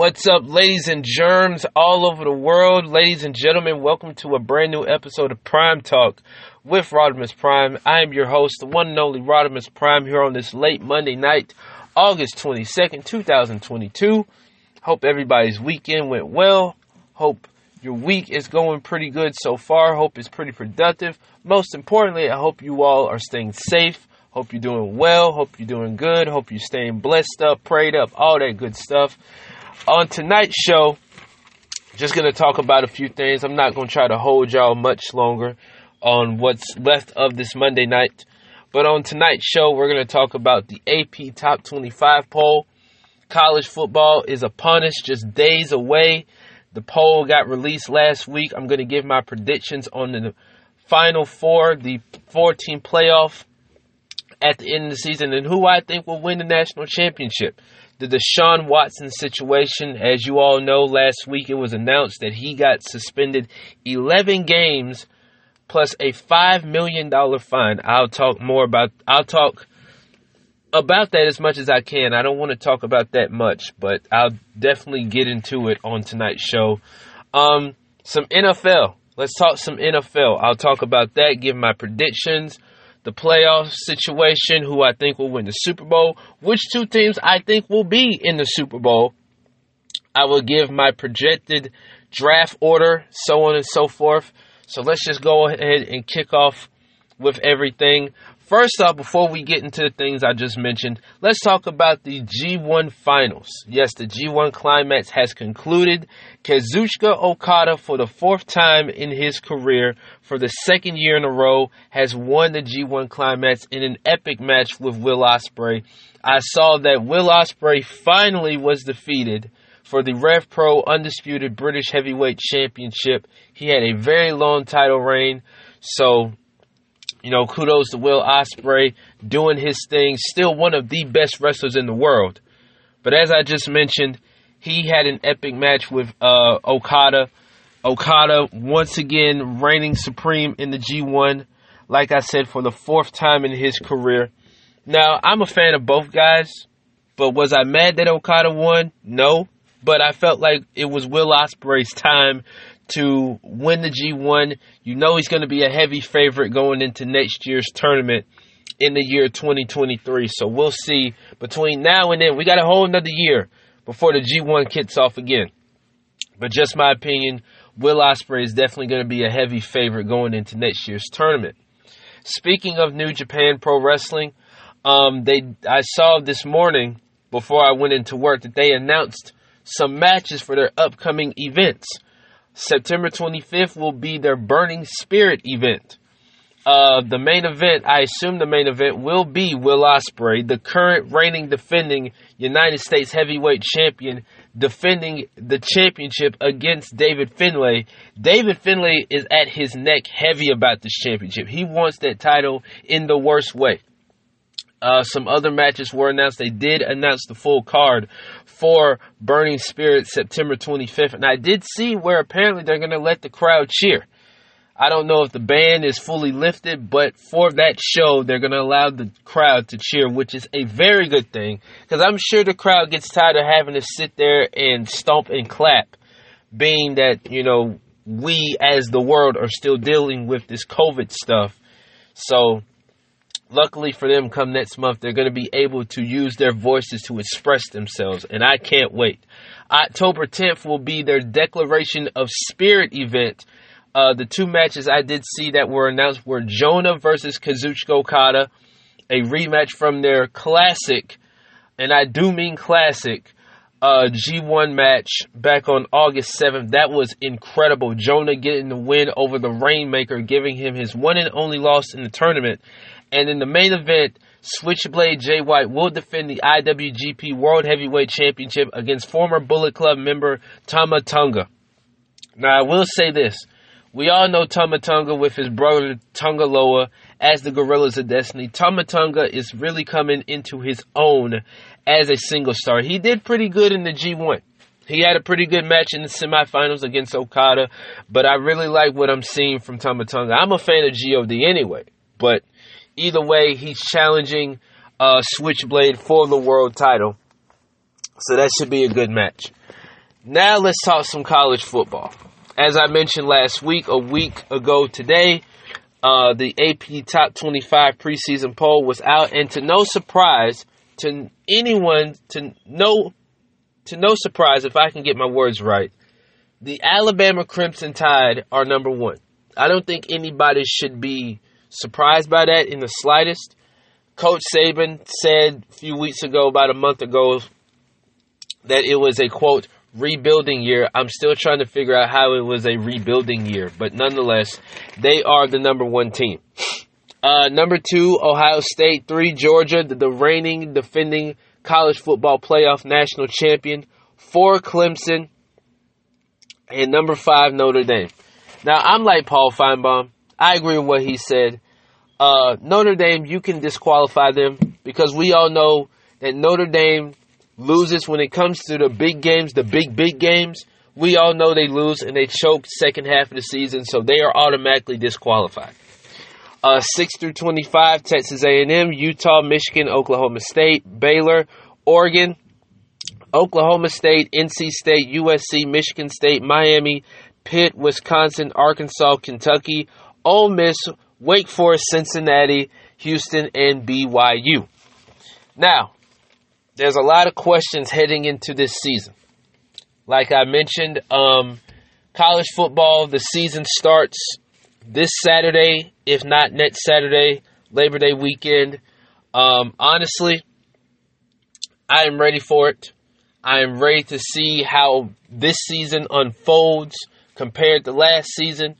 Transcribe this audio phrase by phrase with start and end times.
[0.00, 2.86] What's up, ladies and germs all over the world?
[2.86, 6.22] Ladies and gentlemen, welcome to a brand new episode of Prime Talk
[6.64, 7.76] with Rodimus Prime.
[7.84, 11.16] I am your host, the one and only Rodimus Prime, here on this late Monday
[11.16, 11.52] night,
[11.94, 14.24] August 22nd, 2022.
[14.80, 16.76] Hope everybody's weekend went well.
[17.12, 17.46] Hope
[17.82, 19.94] your week is going pretty good so far.
[19.94, 21.18] Hope it's pretty productive.
[21.44, 24.08] Most importantly, I hope you all are staying safe.
[24.30, 25.32] Hope you're doing well.
[25.32, 26.26] Hope you're doing good.
[26.26, 29.18] Hope you're staying blessed up, prayed up, all that good stuff.
[29.88, 30.98] On tonight's show,
[31.96, 33.44] just going to talk about a few things.
[33.44, 35.56] I'm not going to try to hold y'all much longer
[36.02, 38.24] on what's left of this Monday night.
[38.72, 42.66] But on tonight's show, we're going to talk about the AP Top 25 poll.
[43.30, 46.26] College football is upon us, just days away.
[46.72, 48.52] The poll got released last week.
[48.54, 50.34] I'm going to give my predictions on the
[50.88, 53.44] final four, the 14 playoff
[54.42, 57.60] at the end of the season, and who I think will win the national championship
[58.00, 59.96] the Deshaun Watson situation.
[59.96, 63.48] As you all know, last week it was announced that he got suspended
[63.84, 65.06] 11 games
[65.68, 67.80] plus a $5 million fine.
[67.84, 69.66] I'll talk more about, I'll talk
[70.72, 72.14] about that as much as I can.
[72.14, 76.02] I don't want to talk about that much, but I'll definitely get into it on
[76.02, 76.80] tonight's show.
[77.34, 78.94] Um, some NFL.
[79.16, 80.42] Let's talk some NFL.
[80.42, 82.58] I'll talk about that, give my predictions
[83.02, 87.40] the playoff situation, who I think will win the Super Bowl, which two teams I
[87.40, 89.14] think will be in the Super Bowl.
[90.14, 91.72] I will give my projected
[92.10, 94.32] draft order, so on and so forth.
[94.66, 96.68] So let's just go ahead and kick off
[97.18, 98.10] with everything.
[98.50, 102.22] First off, before we get into the things I just mentioned, let's talk about the
[102.22, 103.48] G1 finals.
[103.68, 106.08] Yes, the G1 climax has concluded.
[106.42, 111.30] Kazuchika Okada, for the fourth time in his career, for the second year in a
[111.30, 115.84] row, has won the G1 climax in an epic match with Will Ospreay.
[116.24, 119.52] I saw that Will Ospreay finally was defeated
[119.84, 123.28] for the Rev Pro Undisputed British Heavyweight Championship.
[123.52, 125.42] He had a very long title reign,
[125.78, 126.32] so
[127.22, 128.94] you know, kudos to Will Ospreay
[129.26, 130.16] doing his thing.
[130.18, 132.40] Still one of the best wrestlers in the world.
[133.02, 134.18] But as I just mentioned,
[134.58, 137.28] he had an epic match with uh, Okada.
[137.84, 141.46] Okada once again reigning supreme in the G1.
[141.88, 144.30] Like I said, for the fourth time in his career.
[144.86, 146.50] Now I'm a fan of both guys,
[147.16, 148.92] but was I mad that Okada won?
[149.02, 149.48] No,
[149.82, 152.44] but I felt like it was Will Ospreay's time
[152.90, 154.56] to win the G1.
[154.82, 158.26] You know he's going to be a heavy favorite going into next year's tournament
[158.78, 160.28] in the year 2023.
[160.28, 161.14] So we'll see.
[161.38, 163.48] Between now and then, we got a whole another year
[163.84, 165.50] before the G1 kicks off again.
[166.38, 167.42] But just my opinion,
[167.76, 171.56] Will Ospreay is definitely going to be a heavy favorite going into next year's tournament.
[172.24, 174.32] Speaking of New Japan Pro Wrestling,
[174.84, 177.00] um, they I saw this morning
[177.30, 179.32] before I went into work that they announced
[179.64, 181.86] some matches for their upcoming events.
[182.60, 185.98] September 25th will be their Burning Spirit event.
[186.66, 191.10] Uh, the main event, I assume the main event will be Will Ospreay, the current
[191.10, 194.26] reigning defending United States heavyweight champion,
[194.56, 197.86] defending the championship against David Finlay.
[198.20, 201.48] David Finlay is at his neck heavy about this championship.
[201.48, 203.80] He wants that title in the worst way.
[204.82, 206.38] Uh, some other matches were announced.
[206.38, 208.08] They did announce the full card
[208.46, 211.14] for Burning Spirit September 25th.
[211.14, 214.06] And I did see where apparently they're going to let the crowd cheer.
[214.82, 218.52] I don't know if the ban is fully lifted, but for that show, they're going
[218.52, 221.60] to allow the crowd to cheer, which is a very good thing.
[221.82, 225.46] Because I'm sure the crowd gets tired of having to sit there and stomp and
[225.46, 225.98] clap,
[226.56, 231.54] being that, you know, we as the world are still dealing with this COVID stuff.
[232.14, 232.62] So
[233.50, 237.02] luckily for them, come next month, they're going to be able to use their voices
[237.02, 239.24] to express themselves, and I can't wait.
[239.70, 243.44] October 10th will be their Declaration of Spirit event.
[243.94, 248.50] Uh, the two matches I did see that were announced were Jonah versus Kazuchika Okada,
[249.08, 251.18] a rematch from their classic,
[251.78, 253.32] and I do mean classic,
[253.82, 256.72] uh, G1 match back on August 7th.
[256.72, 257.94] That was incredible.
[257.94, 262.02] Jonah getting the win over the Rainmaker, giving him his one and only loss in
[262.02, 262.60] the tournament.
[263.12, 268.68] And in the main event, Switchblade Jay White will defend the IWGP World Heavyweight Championship
[268.72, 271.48] against former Bullet Club member Tama Tonga.
[272.36, 273.36] Now, I will say this.
[273.92, 276.90] We all know Tama Tonga with his brother Tonga Loa
[277.20, 278.46] as the Guerrillas of Destiny.
[278.46, 281.40] Tama Tonga is really coming into his own
[281.86, 282.82] as a single star.
[282.82, 284.42] He did pretty good in the G1.
[284.86, 287.68] He had a pretty good match in the semifinals against Okada,
[288.08, 290.32] but I really like what I'm seeing from Tama Tonga.
[290.32, 291.84] I'm a fan of GOD anyway,
[292.16, 292.42] but
[293.00, 294.60] Either way, he's challenging
[294.98, 297.16] uh, Switchblade for the world title.
[298.18, 299.52] So that should be a good match.
[300.22, 302.12] Now let's talk some college football.
[302.58, 305.40] As I mentioned last week, a week ago today,
[306.02, 310.66] uh, the AP Top 25 preseason poll was out, and to no surprise
[310.98, 313.14] to anyone, to no,
[313.86, 315.90] to no surprise, if I can get my words right,
[316.60, 319.16] the Alabama Crimson Tide are number one.
[319.56, 323.56] I don't think anybody should be surprised by that in the slightest.
[324.16, 327.40] Coach Saban said a few weeks ago, about a month ago,
[328.64, 330.88] that it was a quote rebuilding year.
[330.94, 334.60] I'm still trying to figure out how it was a rebuilding year, but nonetheless,
[335.00, 336.40] they are the number one team.
[337.22, 339.06] Uh, number two, Ohio State.
[339.06, 343.84] Three, Georgia, the, the reigning, defending college football playoff national champion.
[344.16, 345.28] Four, Clemson.
[346.70, 348.08] And number five, Notre Dame.
[348.64, 350.10] Now, I'm like Paul Finebaum.
[350.40, 351.60] I agree with what he said.
[352.18, 355.90] Uh, Notre Dame, you can disqualify them because we all know
[356.20, 357.12] that Notre Dame
[357.58, 360.64] loses when it comes to the big games, the big big games.
[360.96, 364.20] We all know they lose and they choke second half of the season, so they
[364.20, 365.74] are automatically disqualified.
[366.62, 371.46] Uh, six through twenty-five: Texas A&M, Utah, Michigan, Oklahoma State, Baylor,
[371.86, 372.36] Oregon,
[373.32, 377.04] Oklahoma State, NC State, USC, Michigan State, Miami,
[377.44, 379.88] Pitt, Wisconsin, Arkansas, Kentucky,
[380.24, 380.76] Ole Miss,
[381.18, 384.68] Wake Forest, Cincinnati, Houston, and BYU.
[385.56, 385.92] Now,
[386.76, 389.14] there's a lot of questions heading into this season.
[390.06, 391.60] Like I mentioned, um,
[392.14, 394.18] college football, the season starts
[394.86, 398.80] this Saturday, if not next Saturday, Labor Day weekend.
[399.32, 400.42] Um, honestly,
[401.88, 402.92] I am ready for it.
[403.42, 406.96] I am ready to see how this season unfolds
[407.34, 408.76] compared to last season.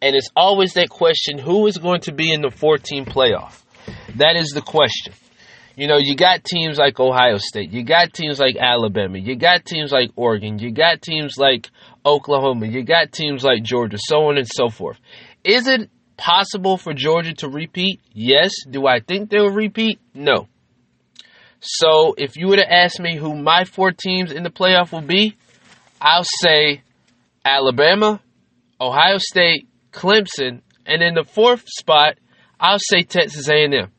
[0.00, 3.62] And it's always that question who is going to be in the 14 playoff?
[4.16, 5.12] That is the question.
[5.76, 9.64] You know, you got teams like Ohio State, you got teams like Alabama, you got
[9.64, 11.70] teams like Oregon, you got teams like
[12.04, 14.98] Oklahoma, you got teams like Georgia, so on and so forth.
[15.44, 18.00] Is it possible for Georgia to repeat?
[18.12, 18.50] Yes.
[18.68, 20.00] Do I think they'll repeat?
[20.14, 20.48] No.
[21.60, 25.00] So if you were to ask me who my four teams in the playoff will
[25.00, 25.36] be,
[26.00, 26.82] I'll say
[27.44, 28.20] Alabama,
[28.80, 32.16] Ohio State, Clemson, and in the fourth spot,
[32.60, 33.90] I'll say Texas A&M.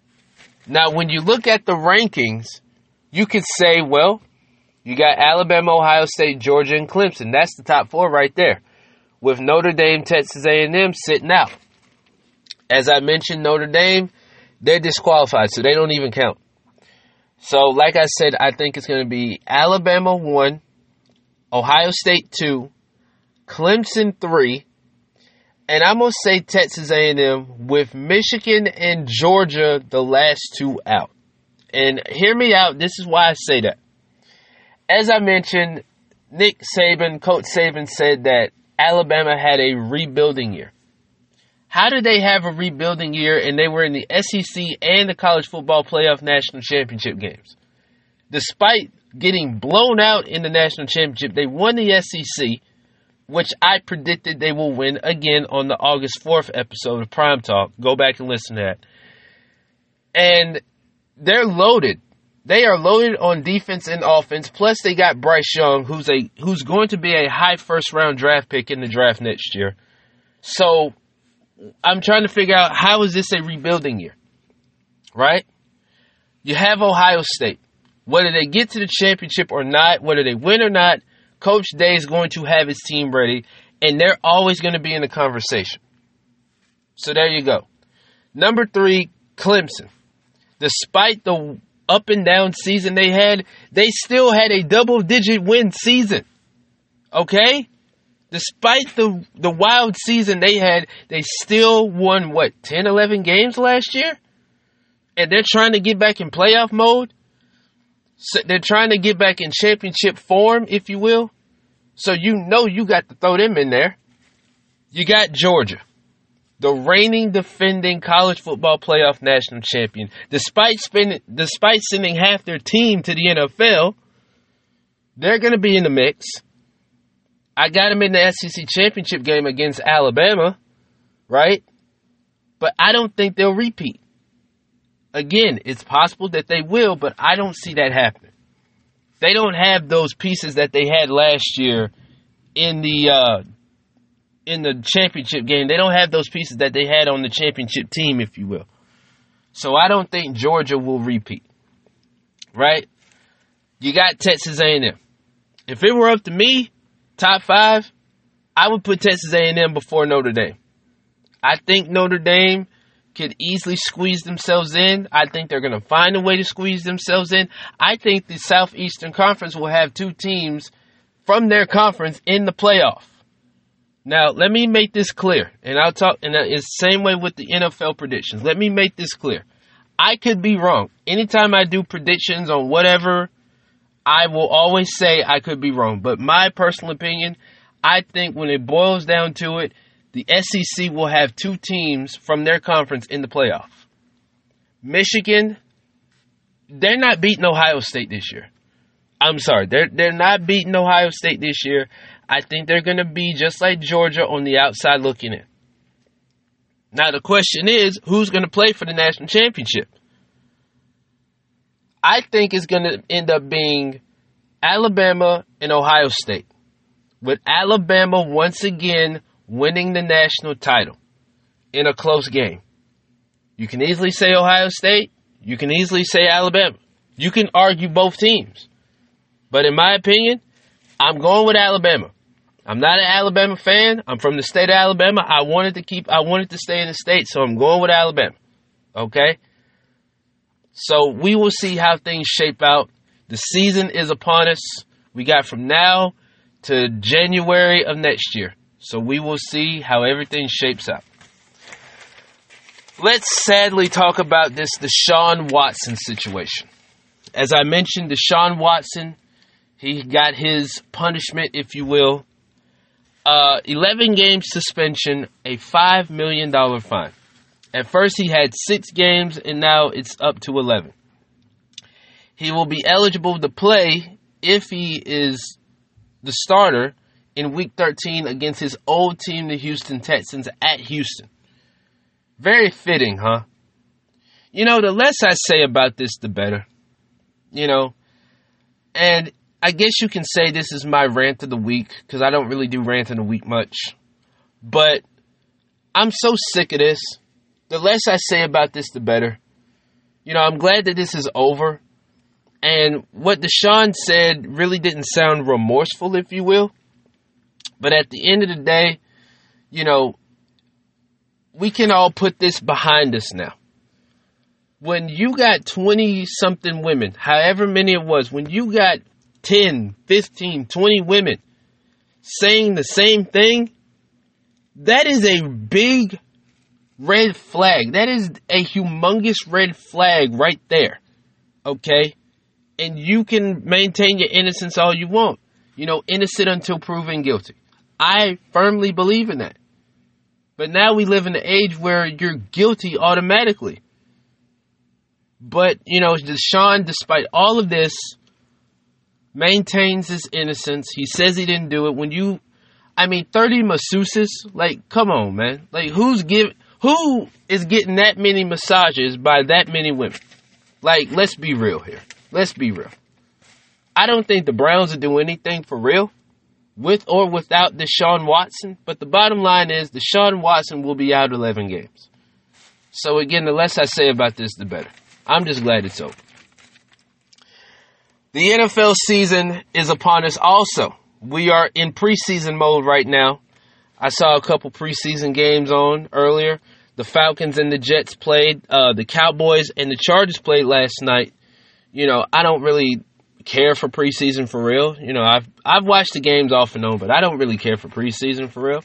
[0.68, 2.62] Now, when you look at the rankings,
[3.12, 4.22] you could say, well,
[4.84, 7.32] you got Alabama, Ohio State, Georgia, and Clemson.
[7.32, 8.62] That's the top four right there,
[9.22, 11.52] with Notre Dame, Texas A&M sitting out.
[12.70, 14.10] As I mentioned, Notre Dame,
[14.62, 16.38] they're disqualified, so they don't even count.
[17.42, 20.62] So, like I said, I think it's going to be Alabama one,
[21.52, 22.70] Ohio State two,
[23.48, 24.66] Clemson three,
[25.70, 31.12] and I'm gonna say Texas A&M with Michigan and Georgia the last two out.
[31.72, 32.80] And hear me out.
[32.80, 33.78] This is why I say that.
[34.90, 35.84] As I mentioned,
[36.32, 38.50] Nick Saban, Coach Saban said that
[38.80, 40.74] Alabama had a rebuilding year.
[41.68, 45.14] How did they have a rebuilding year and they were in the SEC and the
[45.14, 47.56] college football playoff national championship games?
[48.32, 52.60] Despite getting blown out in the national championship, they won the SEC
[53.30, 57.72] which I predicted they will win again on the August 4th episode of Prime Talk.
[57.80, 58.86] Go back and listen to that.
[60.16, 60.62] And
[61.16, 62.02] they're loaded.
[62.46, 64.50] They are loaded on defense and offense.
[64.50, 68.18] Plus, they got Bryce Young, who's a who's going to be a high first round
[68.18, 69.76] draft pick in the draft next year.
[70.42, 70.94] So,
[71.84, 74.16] I'm trying to figure out how is this a rebuilding year,
[75.14, 75.46] right?
[76.42, 77.60] You have Ohio State.
[78.06, 81.00] Whether they get to the championship or not, whether they win or not,
[81.40, 83.46] Coach Day is going to have his team ready,
[83.82, 85.82] and they're always going to be in the conversation.
[86.96, 87.66] So there you go.
[88.34, 89.90] Number three, Clemson.
[90.60, 95.72] Despite the up and down season they had, they still had a double digit win
[95.72, 96.26] season.
[97.12, 97.68] Okay?
[98.32, 103.96] Despite the the wild season they had, they still won what, 10, 11 games last
[103.96, 104.20] year?
[105.18, 107.14] And they're trying to get back in playoff mode?
[108.22, 111.32] So they're trying to get back in championship form, if you will.
[111.96, 113.98] So you know you got to throw them in there.
[114.92, 115.82] You got Georgia,
[116.60, 120.10] the reigning defending college football playoff national champion.
[120.30, 123.96] Despite spending, despite sending half their team to the NFL,
[125.16, 126.26] they're going to be in the mix.
[127.56, 130.58] I got them in the SEC championship game against Alabama,
[131.30, 131.64] right?
[132.60, 134.02] But I don't think they'll repeat.
[135.14, 138.32] Again, it's possible that they will, but I don't see that happening.
[139.20, 141.92] They don't have those pieces that they had last year
[142.56, 143.44] in the uh,
[144.46, 145.68] in the championship game.
[145.68, 148.66] They don't have those pieces that they had on the championship team, if you will.
[149.52, 151.44] So I don't think Georgia will repeat.
[152.56, 152.88] Right?
[153.80, 154.98] You got Texas A&M.
[155.68, 156.72] If it were up to me,
[157.18, 157.92] top five,
[158.56, 160.58] I would put Texas A&M before Notre Dame.
[161.42, 162.68] I think Notre Dame
[163.20, 165.10] could easily squeeze themselves in.
[165.12, 167.50] I think they're going to find a way to squeeze themselves in.
[167.78, 170.72] I think the Southeastern Conference will have two teams
[171.26, 173.04] from their conference in the playoff.
[174.06, 177.36] Now, let me make this clear, and I'll talk, and it's the same way with
[177.36, 178.42] the NFL predictions.
[178.42, 179.44] Let me make this clear.
[180.00, 180.90] I could be wrong.
[181.06, 183.30] Anytime I do predictions on whatever,
[184.06, 186.00] I will always say I could be wrong.
[186.00, 187.36] But my personal opinion,
[187.84, 189.74] I think when it boils down to it,
[190.12, 193.70] the SEC will have two teams from their conference in the playoff.
[194.82, 195.58] Michigan,
[196.70, 198.48] they're not beating Ohio State this year.
[199.22, 201.90] I'm sorry, they're they're not beating Ohio State this year.
[202.28, 205.44] I think they're going to be just like Georgia on the outside looking in.
[206.92, 209.90] Now the question is, who's going to play for the national championship?
[212.02, 214.00] I think it's going to end up being
[214.64, 216.48] Alabama and Ohio State.
[217.22, 220.98] With Alabama once again winning the national title
[221.74, 222.62] in a close game.
[223.58, 225.12] You can easily say Ohio State.
[225.44, 226.78] You can easily say Alabama.
[227.18, 228.68] You can argue both teams.
[229.52, 230.42] But in my opinion,
[231.00, 232.12] I'm going with Alabama.
[232.66, 234.04] I'm not an Alabama fan.
[234.08, 235.22] I'm from the state of Alabama.
[235.28, 237.90] I wanted to keep I wanted to stay in the state, so I'm going with
[237.90, 238.36] Alabama.
[238.96, 239.40] Okay?
[240.72, 242.90] So we will see how things shape out.
[243.28, 244.60] The season is upon us.
[245.14, 246.14] We got from now
[246.64, 248.56] to January of next year.
[248.80, 251.04] So we will see how everything shapes up.
[253.02, 256.70] Let's sadly talk about this Deshaun Watson situation.
[257.34, 259.16] As I mentioned, Deshaun Watson,
[259.78, 262.26] he got his punishment, if you will.
[263.26, 267.12] Uh, 11 game suspension, a $5 million fine.
[267.74, 270.92] At first, he had six games, and now it's up to 11.
[272.36, 275.58] He will be eligible to play if he is
[276.24, 276.96] the starter
[277.36, 281.30] in week 13 against his old team, the Houston Texans, at Houston.
[282.38, 283.42] Very fitting, huh?
[284.52, 286.66] You know, the less I say about this, the better.
[287.52, 287.94] You know,
[288.94, 289.32] and
[289.62, 292.48] I guess you can say this is my rant of the week because I don't
[292.48, 293.76] really do rant of the week much.
[294.64, 295.02] But
[295.94, 297.00] I'm so sick of this.
[297.70, 299.40] The less I say about this, the better.
[300.24, 301.82] You know, I'm glad that this is over.
[302.62, 306.72] And what Deshaun said really didn't sound remorseful, if you will.
[307.80, 309.00] But at the end of the day,
[309.70, 310.16] you know,
[311.54, 313.54] we can all put this behind us now.
[314.80, 319.00] When you got 20 something women, however many it was, when you got
[319.42, 321.42] 10, 15, 20 women
[322.22, 323.72] saying the same thing,
[324.78, 326.20] that is a big
[326.98, 327.94] red flag.
[327.94, 331.00] That is a humongous red flag right there.
[331.66, 332.14] Okay?
[332.78, 335.40] And you can maintain your innocence all you want.
[335.76, 337.56] You know, innocent until proven guilty.
[338.00, 339.58] I firmly believe in that.
[340.56, 343.82] But now we live in an age where you're guilty automatically.
[345.42, 347.96] But, you know, Deshaun, despite all of this,
[349.34, 350.90] maintains his innocence.
[350.94, 351.96] He says he didn't do it.
[351.96, 352.40] When you,
[352.98, 355.68] I mean, 30 masseuses, like, come on, man.
[355.72, 356.48] Like, who's give,
[356.82, 360.20] who is getting that many massages by that many women?
[360.82, 362.02] Like, let's be real here.
[362.32, 362.92] Let's be real.
[363.96, 366.12] I don't think the Browns will do anything for real
[366.80, 368.78] with or without Deshaun Watson.
[368.86, 372.10] But the bottom line is Deshaun Watson will be out 11 games.
[372.92, 374.90] So again, the less I say about this, the better.
[375.28, 376.16] I'm just glad it's over.
[378.32, 380.96] The NFL season is upon us also.
[381.22, 383.42] We are in preseason mode right now.
[384.00, 386.60] I saw a couple preseason games on earlier.
[386.96, 388.62] The Falcons and the Jets played.
[388.70, 391.34] Uh, the Cowboys and the Chargers played last night.
[391.92, 393.04] You know, I don't really
[393.46, 394.96] care for preseason for real.
[395.00, 397.78] You know, I've I've watched the games off and on, but I don't really care
[397.78, 398.84] for preseason for real.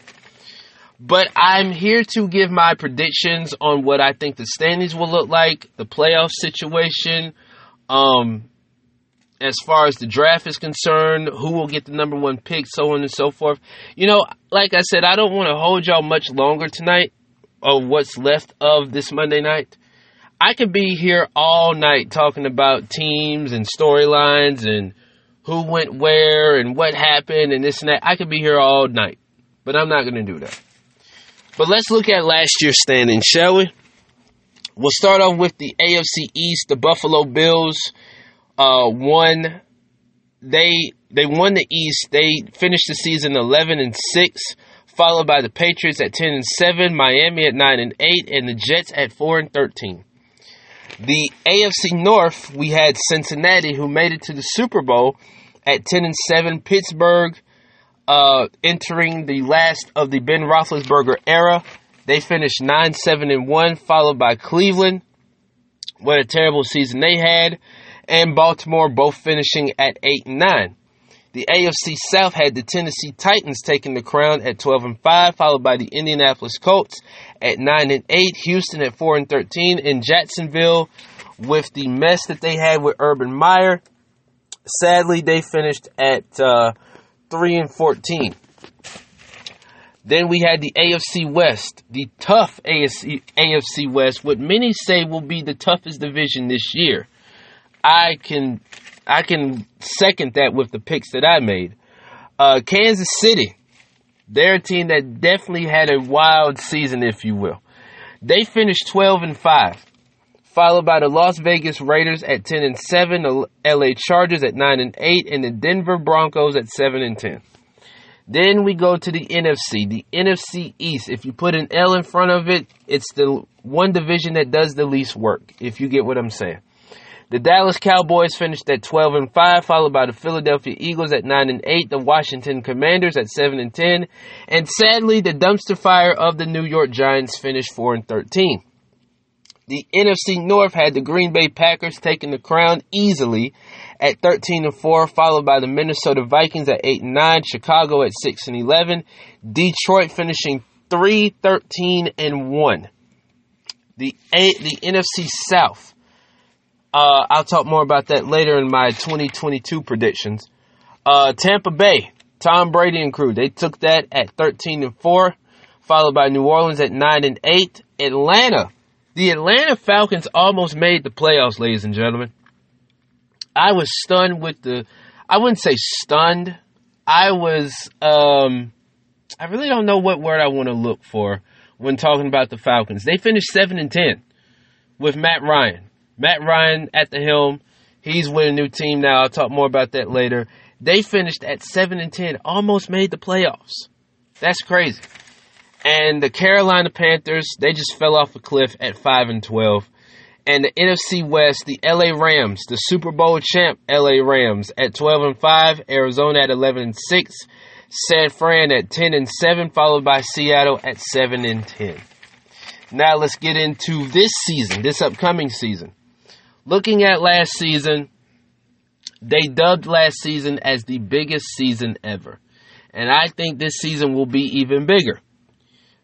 [1.00, 5.28] But I'm here to give my predictions on what I think the standings will look
[5.28, 7.34] like, the playoff situation,
[7.88, 8.44] um,
[9.40, 12.92] as far as the draft is concerned, who will get the number one pick, so
[12.92, 13.58] on and so forth.
[13.96, 17.12] You know, like I said, I don't want to hold y'all much longer tonight,
[17.60, 19.76] of what's left of this Monday night.
[20.46, 24.92] I could be here all night talking about teams and storylines and
[25.44, 28.00] who went where and what happened and this and that.
[28.02, 29.18] I could be here all night,
[29.64, 30.60] but I'm not going to do that.
[31.56, 33.72] But let's look at last year's standing, shall we?
[34.76, 36.66] We'll start off with the AFC East.
[36.68, 37.78] The Buffalo Bills
[38.58, 39.62] uh, won.
[40.42, 42.08] They they won the East.
[42.10, 44.42] They finished the season 11 and six,
[44.94, 48.54] followed by the Patriots at 10 and seven, Miami at nine and eight, and the
[48.54, 50.04] Jets at four and 13.
[50.98, 55.16] The AFC North, we had Cincinnati who made it to the Super Bowl
[55.66, 57.36] at 10 and 7, Pittsburgh
[58.06, 61.64] uh, entering the last of the Ben Roethlisberger era.
[62.06, 65.02] They finished 9 7 and 1, followed by Cleveland.
[65.98, 67.58] What a terrible season they had.
[68.06, 70.76] And Baltimore both finishing at 8 and 9.
[71.32, 75.64] The AFC South had the Tennessee Titans taking the crown at 12 and 5, followed
[75.64, 77.00] by the Indianapolis Colts
[77.44, 80.88] at 9 and 8, Houston at 4 and 13, and Jacksonville
[81.38, 83.82] with the mess that they had with Urban Meyer.
[84.66, 86.72] Sadly, they finished at uh,
[87.30, 88.34] 3 and 14.
[90.06, 95.22] Then we had the AFC West, the tough AFC, AFC West, what many say will
[95.22, 97.06] be the toughest division this year.
[97.82, 98.60] I can
[99.06, 101.76] I can second that with the picks that I made.
[102.38, 103.54] Uh, Kansas City,
[104.28, 107.62] they're a team that definitely had a wild season, if you will.
[108.22, 109.84] They finished 12 and 5,
[110.44, 114.80] followed by the Las Vegas Raiders at 10 and 7, the LA Chargers at 9
[114.80, 117.42] and 8, and the Denver Broncos at 7 and 10.
[118.26, 121.10] Then we go to the NFC, the NFC East.
[121.10, 124.74] If you put an L in front of it, it's the one division that does
[124.74, 126.60] the least work, if you get what I'm saying.
[127.30, 131.48] The Dallas Cowboys finished at 12 and 5, followed by the Philadelphia Eagles at 9
[131.48, 134.06] and 8, the Washington Commanders at 7 and 10,
[134.48, 138.62] and sadly, the dumpster fire of the New York Giants finished 4 and 13.
[139.66, 143.54] The NFC North had the Green Bay Packers taking the crown easily
[143.98, 148.12] at 13 and 4, followed by the Minnesota Vikings at 8 and 9, Chicago at
[148.22, 149.04] 6 and 11,
[149.50, 152.88] Detroit finishing 3 13 and 1.
[153.96, 155.93] The A, the NFC South
[156.94, 160.48] uh, I'll talk more about that later in my 2022 predictions.
[161.04, 165.34] Uh, Tampa Bay, Tom Brady and crew, they took that at 13 and 4,
[165.80, 167.82] followed by New Orleans at 9 and 8.
[167.98, 168.70] Atlanta,
[169.14, 172.32] the Atlanta Falcons almost made the playoffs, ladies and gentlemen.
[173.56, 174.86] I was stunned with the,
[175.28, 176.56] I wouldn't say stunned.
[177.04, 178.72] I was, um,
[179.38, 181.42] I really don't know what word I want to look for
[181.78, 183.02] when talking about the Falcons.
[183.02, 184.22] They finished 7 and 10
[185.00, 185.90] with Matt Ryan.
[186.16, 187.60] Matt Ryan at the helm.
[188.00, 189.22] He's with a new team now.
[189.22, 190.46] I'll talk more about that later.
[190.80, 193.88] They finished at 7 and 10, almost made the playoffs.
[194.40, 195.00] That's crazy.
[195.84, 199.88] And the Carolina Panthers, they just fell off a cliff at 5 and 12.
[200.46, 205.22] And the NFC West, the LA Rams, the Super Bowl champ LA Rams at 12
[205.22, 207.34] and 5, Arizona at 11 and 6,
[207.88, 211.98] San Fran at 10 and 7, followed by Seattle at 7 and 10.
[212.92, 215.92] Now let's get into this season, this upcoming season
[216.64, 218.08] looking at last season,
[219.22, 222.38] they dubbed last season as the biggest season ever.
[222.92, 225.20] And I think this season will be even bigger.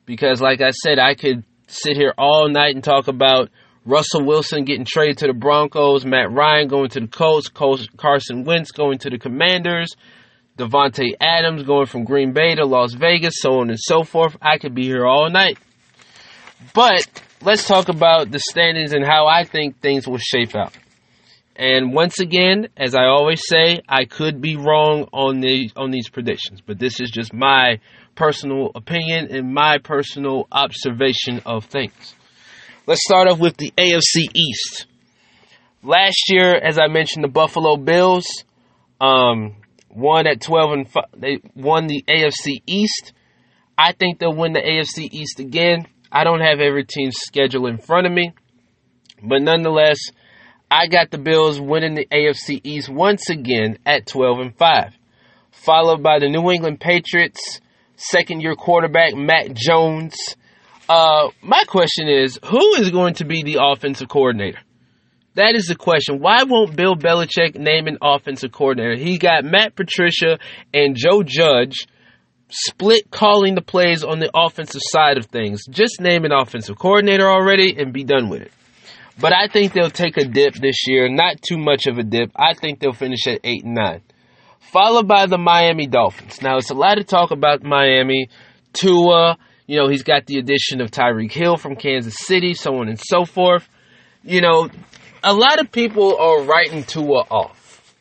[0.06, 3.50] Because, like I said, I could sit here all night and talk about
[3.84, 8.72] Russell Wilson getting traded to the Broncos, Matt Ryan going to the Colts, Carson Wentz
[8.72, 9.94] going to the Commanders,
[10.58, 14.36] Davante Adams going from Green Bay to Las Vegas, so on and so forth.
[14.42, 15.58] I could be here all night.
[16.74, 17.08] But
[17.42, 20.72] let's talk about the standings and how I think things will shape out.
[21.56, 26.08] And once again, as I always say, I could be wrong on the on these
[26.08, 27.80] predictions, but this is just my
[28.14, 32.14] personal opinion and my personal observation of things.
[32.86, 34.86] Let's start off with the AFC East.
[35.82, 38.26] Last year, as I mentioned, the Buffalo Bills
[39.00, 39.56] um,
[39.90, 43.12] won at 12 and 5, they won the AFC East.
[43.76, 45.86] I think they'll win the AFC East again.
[46.12, 48.32] I don't have every team's schedule in front of me,
[49.22, 49.98] but nonetheless,
[50.70, 54.94] I got the Bills winning the AFC East once again at 12 and 5,
[55.50, 57.60] followed by the New England Patriots,
[57.96, 60.16] second year quarterback Mac Jones.
[60.88, 64.58] Uh, my question is, who is going to be the offensive coordinator?
[65.34, 66.20] That is the question.
[66.20, 68.96] Why won't Bill Belichick name an offensive coordinator?
[68.96, 70.38] He got Matt Patricia
[70.74, 71.86] and Joe Judge
[72.50, 75.62] split calling the plays on the offensive side of things.
[75.68, 78.52] Just name an offensive coordinator already and be done with it.
[79.18, 82.30] But I think they'll take a dip this year, not too much of a dip.
[82.34, 84.00] I think they'll finish at 8 and 9.
[84.72, 86.40] Followed by the Miami Dolphins.
[86.40, 88.28] Now, it's a lot of talk about Miami.
[88.72, 89.36] Tua,
[89.66, 92.98] you know, he's got the addition of Tyreek Hill from Kansas City, so on and
[92.98, 93.68] so forth.
[94.22, 94.70] You know,
[95.22, 97.94] a lot of people are writing Tua off.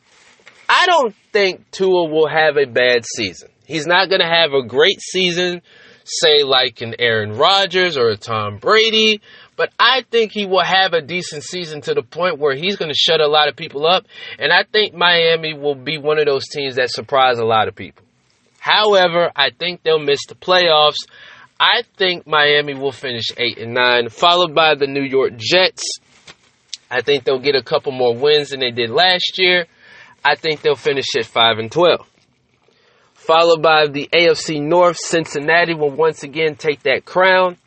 [0.69, 3.49] I don't think Tua will have a bad season.
[3.69, 5.61] He's not going to have a great season,
[6.03, 9.21] say like an Aaron Rodgers or a Tom Brady,
[9.57, 12.89] but I think he will have a decent season to the point where he's going
[12.89, 14.07] to shut a lot of people up.
[14.39, 17.75] And I think Miami will be one of those teams that surprise a lot of
[17.75, 18.03] people.
[18.59, 21.05] However, I think they'll miss the playoffs.
[21.59, 25.83] I think Miami will finish 8 and 9, followed by the New York Jets.
[26.89, 29.67] I think they'll get a couple more wins than they did last year.
[30.25, 32.09] I think they'll finish at 5 and 12
[33.29, 34.97] followed by the AFC North.
[34.97, 37.57] Cincinnati will once again take that crown.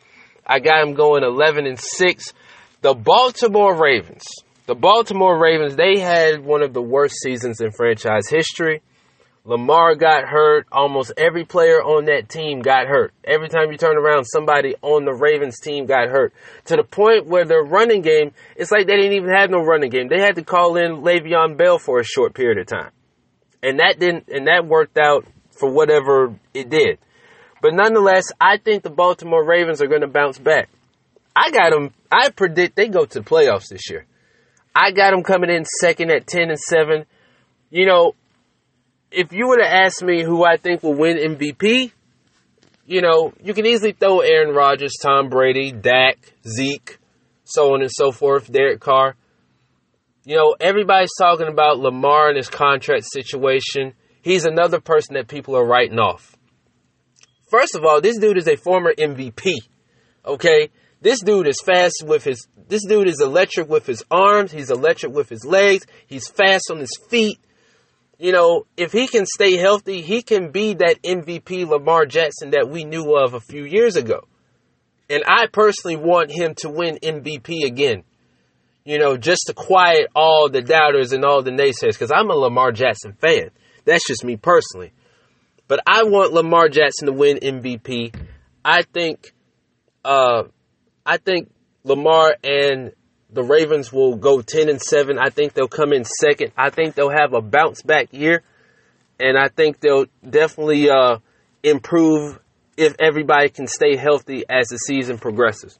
[0.45, 2.33] I got them going 11 and 6.
[2.81, 4.25] The Baltimore Ravens.
[4.65, 8.81] The Baltimore Ravens, they had one of the worst seasons in franchise history.
[9.45, 10.67] Lamar got hurt.
[10.69, 13.13] Almost every player on that team got hurt.
[13.23, 16.33] Every time you turn around, somebody on the Ravens team got hurt.
[16.65, 19.91] To the point where their running game, it's like they didn't even have no running
[19.91, 20.09] game.
[20.09, 22.91] They had to call in Le'Veon Bell for a short period of time.
[23.61, 25.25] And that didn't, and that worked out
[25.59, 26.99] for whatever it did.
[27.61, 30.69] But nonetheless, I think the Baltimore Ravens are going to bounce back.
[31.35, 34.05] I got them, I predict they go to the playoffs this year.
[34.75, 37.05] I got them coming in second at 10 and 7.
[37.69, 38.15] You know,
[39.11, 41.91] if you were to ask me who I think will win MVP,
[42.85, 46.97] you know, you can easily throw Aaron Rodgers, Tom Brady, Dak, Zeke,
[47.45, 49.15] so on and so forth, Derek Carr.
[50.25, 53.93] You know, everybody's talking about Lamar and his contract situation.
[54.23, 56.35] He's another person that people are writing off.
[57.51, 59.57] First of all, this dude is a former MVP.
[60.25, 60.71] Okay?
[61.01, 65.13] This dude is fast with his this dude is electric with his arms, he's electric
[65.13, 67.37] with his legs, he's fast on his feet
[68.23, 72.69] you know, if he can stay healthy, he can be that MVP Lamar Jackson that
[72.69, 74.27] we knew of a few years ago.
[75.09, 78.03] And I personally want him to win MVP again.
[78.85, 82.33] You know, just to quiet all the doubters and all the naysayers, because I'm a
[82.33, 83.49] Lamar Jackson fan.
[83.85, 84.93] That's just me personally.
[85.67, 88.15] But I want Lamar Jackson to win MVP.
[88.63, 89.33] I think,
[90.03, 90.43] uh,
[91.05, 91.51] I think
[91.83, 92.91] Lamar and
[93.31, 95.17] the Ravens will go 10 and 7.
[95.17, 96.51] I think they'll come in second.
[96.57, 98.43] I think they'll have a bounce back year.
[99.19, 101.19] And I think they'll definitely uh,
[101.63, 102.39] improve
[102.77, 105.79] if everybody can stay healthy as the season progresses.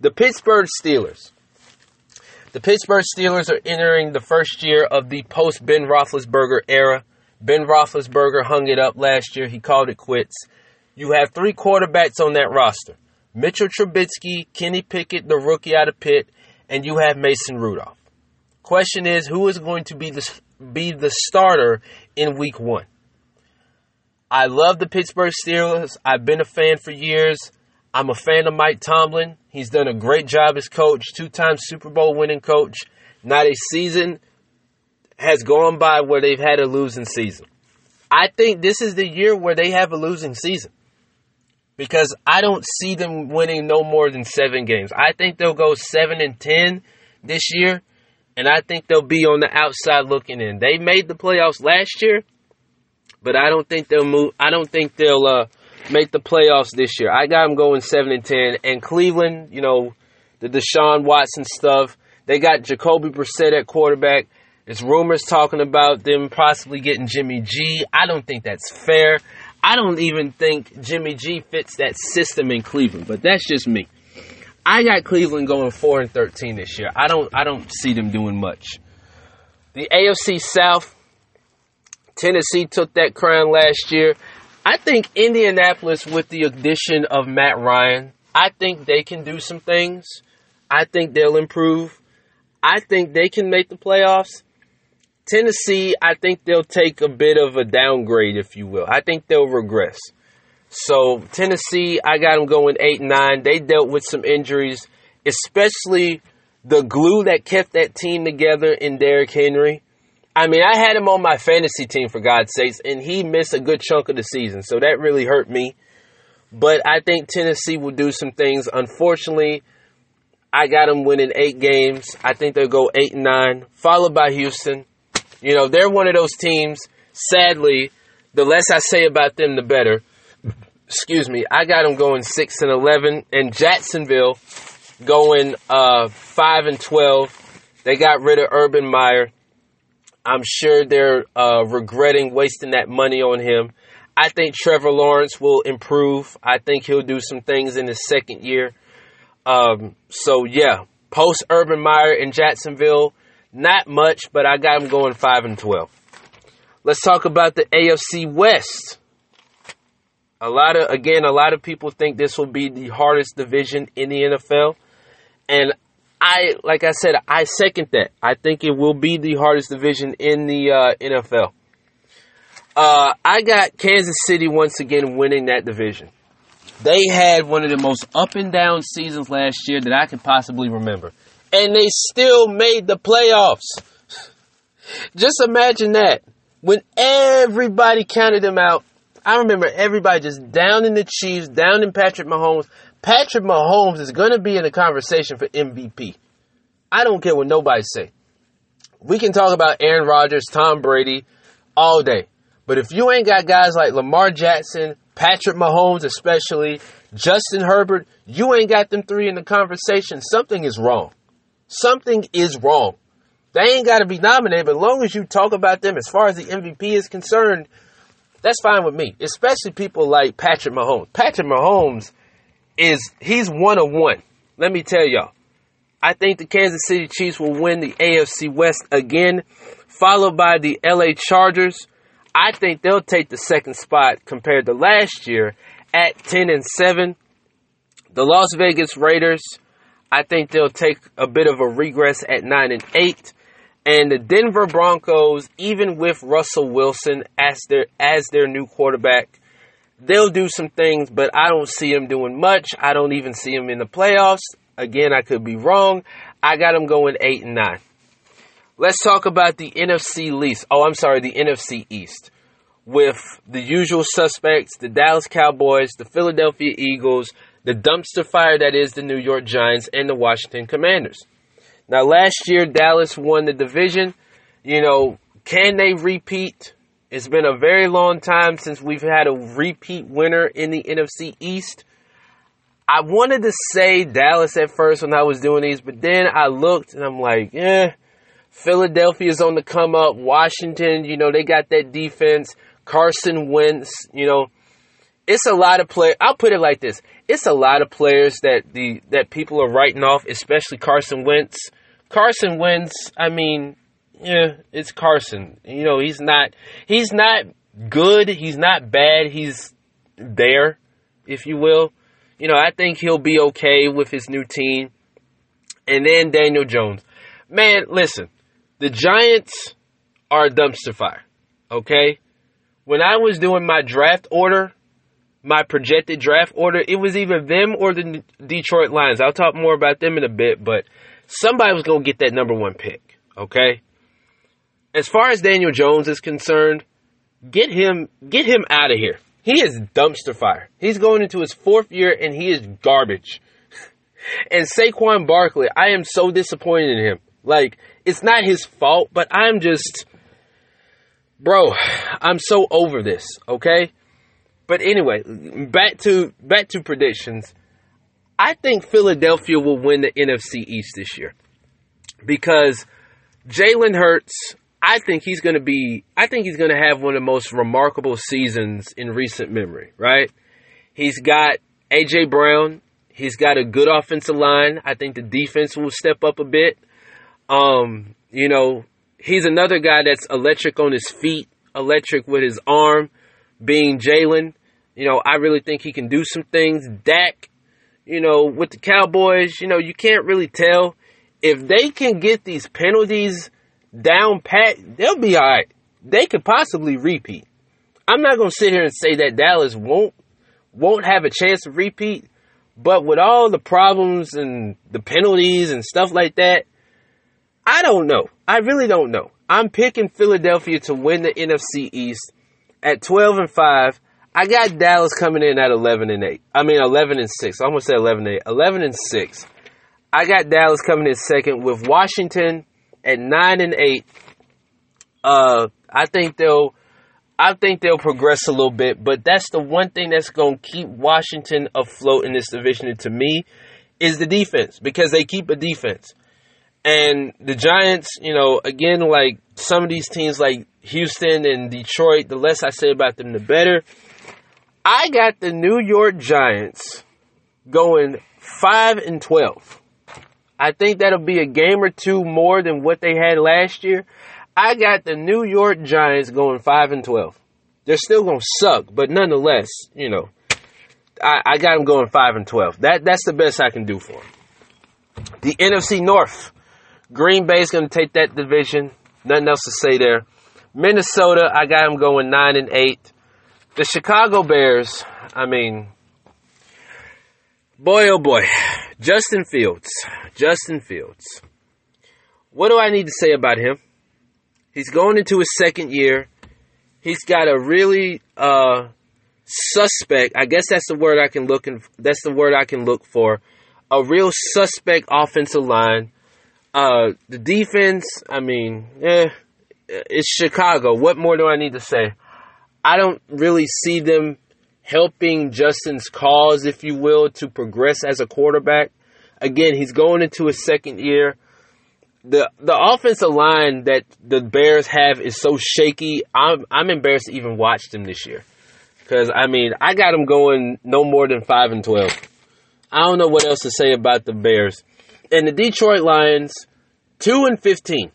[0.00, 1.32] The Pittsburgh Steelers.
[2.52, 7.04] The Pittsburgh Steelers are entering the first year of the post Ben Roethlisberger era.
[7.40, 9.48] Ben Roethlisberger hung it up last year.
[9.48, 10.34] He called it quits.
[10.94, 12.96] You have three quarterbacks on that roster
[13.32, 16.28] Mitchell Trubisky, Kenny Pickett, the rookie out of Pitt,
[16.68, 17.98] and you have Mason Rudolph.
[18.62, 20.28] Question is, who is going to be the
[20.72, 21.80] be the starter
[22.16, 22.86] in Week One?
[24.30, 25.96] I love the Pittsburgh Steelers.
[26.04, 27.38] I've been a fan for years.
[27.92, 29.36] I'm a fan of Mike Tomlin.
[29.48, 32.76] He's done a great job as coach, two-time Super Bowl winning coach.
[33.24, 34.20] Not a season
[35.20, 37.46] has gone by where they've had a losing season.
[38.10, 40.72] I think this is the year where they have a losing season
[41.76, 44.92] because I don't see them winning no more than seven games.
[44.92, 46.82] I think they'll go seven and ten
[47.22, 47.82] this year,
[48.36, 50.58] and I think they'll be on the outside looking in.
[50.58, 52.22] They made the playoffs last year,
[53.22, 54.32] but I don't think they'll move.
[54.40, 55.46] I don't think they'll uh,
[55.90, 57.12] make the playoffs this year.
[57.12, 58.56] I got them going seven and ten.
[58.64, 59.94] And Cleveland, you know,
[60.40, 61.96] the Deshaun Watson stuff.
[62.26, 64.28] They got Jacoby Brissett at quarterback.
[64.66, 67.84] There's rumors talking about them possibly getting Jimmy G.
[67.92, 69.18] I don't think that's fair.
[69.62, 73.88] I don't even think Jimmy G fits that system in Cleveland, but that's just me.
[74.64, 76.90] I got Cleveland going 4 and 13 this year.
[76.94, 78.78] I don't I don't see them doing much.
[79.72, 80.94] The AFC South
[82.16, 84.14] Tennessee took that crown last year.
[84.64, 89.60] I think Indianapolis with the addition of Matt Ryan, I think they can do some
[89.60, 90.06] things.
[90.70, 91.98] I think they'll improve.
[92.62, 94.42] I think they can make the playoffs.
[95.30, 98.84] Tennessee, I think they'll take a bit of a downgrade, if you will.
[98.88, 99.98] I think they'll regress.
[100.68, 103.42] So Tennessee, I got them going eight nine.
[103.42, 104.86] They dealt with some injuries,
[105.24, 106.20] especially
[106.64, 109.82] the glue that kept that team together in Derrick Henry.
[110.34, 113.54] I mean, I had him on my fantasy team for God's sakes, and he missed
[113.54, 115.74] a good chunk of the season, so that really hurt me.
[116.52, 118.68] But I think Tennessee will do some things.
[118.72, 119.62] Unfortunately,
[120.52, 122.16] I got them winning eight games.
[122.22, 124.86] I think they'll go eight nine, followed by Houston.
[125.40, 126.80] You know, they're one of those teams,
[127.12, 127.90] sadly,
[128.34, 130.02] the less I say about them, the better.
[130.86, 131.44] Excuse me.
[131.50, 134.38] I got them going 6 and 11, and Jacksonville
[135.04, 137.80] going uh, 5 and 12.
[137.84, 139.30] They got rid of Urban Meyer.
[140.24, 143.72] I'm sure they're uh, regretting wasting that money on him.
[144.16, 146.36] I think Trevor Lawrence will improve.
[146.42, 148.72] I think he'll do some things in his second year.
[149.46, 153.14] Um, so, yeah, post Urban Meyer in Jacksonville,
[153.52, 155.90] not much, but I got them going 5 and 12.
[156.84, 158.98] Let's talk about the AFC West.
[160.40, 163.88] A lot of again, a lot of people think this will be the hardest division
[163.94, 164.76] in the NFL.
[165.48, 165.74] And
[166.18, 168.12] I like I said, I second that.
[168.22, 171.52] I think it will be the hardest division in the uh, NFL.
[172.74, 176.08] Uh, I got Kansas City once again winning that division.
[176.82, 180.18] They had one of the most up and down seasons last year that I can
[180.18, 181.12] possibly remember
[181.52, 183.82] and they still made the playoffs.
[185.16, 186.22] Just imagine that.
[186.60, 188.84] When everybody counted them out,
[189.24, 192.66] I remember everybody just down in the Chiefs, down in Patrick Mahomes.
[193.02, 196.16] Patrick Mahomes is going to be in the conversation for MVP.
[196.90, 198.10] I don't care what nobody say.
[199.00, 201.24] We can talk about Aaron Rodgers, Tom Brady
[201.76, 202.26] all day.
[202.66, 206.80] But if you ain't got guys like Lamar Jackson, Patrick Mahomes especially,
[207.14, 211.12] Justin Herbert, you ain't got them three in the conversation, something is wrong.
[211.70, 212.96] Something is wrong.
[213.52, 216.08] They ain't got to be nominated, but as long as you talk about them as
[216.08, 217.68] far as the MVP is concerned,
[218.42, 219.14] that's fine with me.
[219.20, 221.12] Especially people like Patrick Mahomes.
[221.12, 222.10] Patrick Mahomes
[222.76, 224.22] is, he's one of one.
[224.56, 225.32] Let me tell y'all.
[226.02, 229.42] I think the Kansas City Chiefs will win the AFC West again,
[229.86, 231.86] followed by the LA Chargers.
[232.34, 235.54] I think they'll take the second spot compared to last year
[235.94, 237.14] at 10 and 7.
[238.12, 239.42] The Las Vegas Raiders,
[240.12, 243.32] I think they'll take a bit of a regress at 9 and 8.
[243.86, 249.40] And the Denver Broncos, even with Russell Wilson as their as their new quarterback,
[250.00, 252.68] they'll do some things, but I don't see them doing much.
[252.78, 254.54] I don't even see them in the playoffs.
[254.76, 256.04] Again, I could be wrong.
[256.42, 257.78] I got them going 8 and 9.
[258.76, 260.66] Let's talk about the NFC least.
[260.70, 262.30] Oh, I'm sorry, the NFC East.
[262.86, 267.30] With the usual suspects, the Dallas Cowboys, the Philadelphia Eagles,
[267.64, 271.18] the dumpster fire that is the New York Giants, and the Washington Commanders.
[271.88, 274.14] Now, last year, Dallas won the division.
[274.62, 276.74] You know, can they repeat?
[277.10, 281.34] It's been a very long time since we've had a repeat winner in the NFC
[281.40, 281.84] East.
[282.88, 286.46] I wanted to say Dallas at first when I was doing these, but then I
[286.46, 287.94] looked and I'm like, yeah,
[288.50, 290.16] Philadelphia's on the come up.
[290.16, 292.54] Washington, you know, they got that defense.
[292.84, 294.46] Carson Wentz, you know,
[295.30, 296.14] it's a lot of play.
[296.20, 299.70] I'll put it like this: it's a lot of players that the that people are
[299.70, 301.56] writing off, especially Carson Wentz.
[302.08, 303.76] Carson Wentz, I mean,
[304.20, 305.60] yeah, it's Carson.
[305.64, 306.50] You know, he's not
[306.86, 307.44] he's not
[307.88, 309.72] good, he's not bad, he's
[310.16, 310.78] there,
[311.26, 311.92] if you will.
[312.38, 314.90] You know, I think he'll be okay with his new team.
[315.86, 317.02] And then Daniel Jones.
[317.48, 318.28] Man, listen,
[318.78, 319.74] the Giants
[320.30, 321.22] are a dumpster fire.
[321.70, 322.18] Okay?
[322.84, 324.72] When I was doing my draft order,
[325.42, 329.20] my projected draft order, it was either them or the Detroit Lions.
[329.20, 330.84] I'll talk more about them in a bit, but
[331.26, 333.80] somebody was going to get that number one pick, okay?
[334.94, 336.84] As far as Daniel Jones is concerned,
[337.48, 339.18] get him get him out of here.
[339.42, 340.68] He is dumpster fire.
[340.78, 343.40] He's going into his fourth year and he is garbage.
[344.50, 347.18] and Saquon Barkley, I am so disappointed in him.
[347.42, 350.04] Like, it's not his fault, but I'm just
[351.40, 351.72] bro,
[352.20, 353.92] I'm so over this, okay?
[354.70, 355.24] But anyway,
[355.66, 357.52] back to back to predictions.
[358.38, 361.34] I think Philadelphia will win the NFC East this year
[362.24, 362.86] because
[363.48, 364.54] Jalen Hurts.
[364.80, 366.04] I think he's going to be.
[366.16, 369.92] I think he's going to have one of the most remarkable seasons in recent memory.
[369.98, 370.30] Right?
[370.94, 371.56] He's got
[371.90, 372.80] AJ Brown.
[373.08, 374.78] He's got a good offensive line.
[374.84, 376.78] I think the defense will step up a bit.
[377.48, 378.84] Um, you know,
[379.18, 383.10] he's another guy that's electric on his feet, electric with his arm.
[383.62, 384.54] Being Jalen,
[384.94, 386.88] you know, I really think he can do some things.
[387.04, 387.50] Dak
[388.10, 390.96] you know, with the Cowboys, you know, you can't really tell.
[391.40, 393.50] If they can get these penalties
[393.98, 395.70] down pat, they'll be all right.
[396.04, 397.44] They could possibly repeat.
[398.08, 400.12] I'm not going to sit here and say that Dallas won't
[400.72, 402.24] won't have a chance to repeat,
[402.76, 406.64] but with all the problems and the penalties and stuff like that,
[407.66, 408.28] I don't know.
[408.46, 409.30] I really don't know.
[409.48, 412.32] I'm picking Philadelphia to win the NFC East
[412.82, 413.99] at 12 and 5.
[414.34, 416.42] I got Dallas coming in at 11 and 8.
[416.54, 417.60] I mean 11 and 6.
[417.60, 418.42] I almost said 11 and 8.
[418.46, 419.46] 11 and 6.
[420.12, 422.64] I got Dallas coming in second with Washington
[423.04, 424.04] at 9 and 8.
[425.24, 426.74] Uh I think they'll
[427.38, 430.68] I think they'll progress a little bit, but that's the one thing that's going to
[430.68, 433.44] keep Washington afloat in this division and to me
[433.98, 436.12] is the defense because they keep a defense.
[436.84, 442.28] And the Giants, you know, again, like some of these teams like Houston and Detroit,
[442.28, 443.82] the less I say about them, the better.
[444.84, 447.04] I got the New York Giants
[447.68, 449.82] going 5 and 12.
[450.58, 454.04] I think that'll be a game or two more than what they had last year.
[454.56, 457.38] I got the New York Giants going 5 and 12.
[457.84, 460.28] They're still going to suck, but nonetheless, you know,
[461.22, 462.80] I, I, got them going 5 and 12.
[462.80, 465.24] That That's the best I can do for them.
[465.42, 466.52] The NFC North.
[467.12, 468.92] Green Bay's going to take that division.
[469.24, 470.22] Nothing else to say there.
[470.74, 473.12] Minnesota, I got them going 9 and 8.
[473.76, 475.88] The Chicago Bears, I mean,
[477.78, 478.42] boy oh boy,
[479.00, 479.88] Justin Fields.
[480.34, 481.40] Justin Fields.
[482.50, 483.78] What do I need to say about him?
[484.72, 486.26] He's going into his second year.
[487.00, 488.88] He's got a really uh,
[489.44, 490.34] suspect.
[490.36, 491.68] I guess that's the word I can look.
[491.68, 493.40] In, that's the word I can look for.
[493.88, 496.10] A real suspect offensive line.
[496.74, 498.04] Uh, the defense.
[498.28, 499.28] I mean, eh,
[499.88, 500.94] it's Chicago.
[500.94, 502.14] What more do I need to say?
[502.84, 504.36] I don't really see them
[504.82, 508.90] helping Justin's cause, if you will, to progress as a quarterback.
[509.40, 511.36] Again, he's going into his second year.
[512.24, 516.22] The the offensive line that the Bears have is so shaky.
[516.34, 518.44] I'm I'm embarrassed to even watch them this year.
[519.08, 522.14] Cause I mean, I got them going no more than five and twelve.
[522.92, 524.82] I don't know what else to say about the Bears.
[525.32, 526.52] And the Detroit Lions,
[527.18, 528.12] two and fifteen.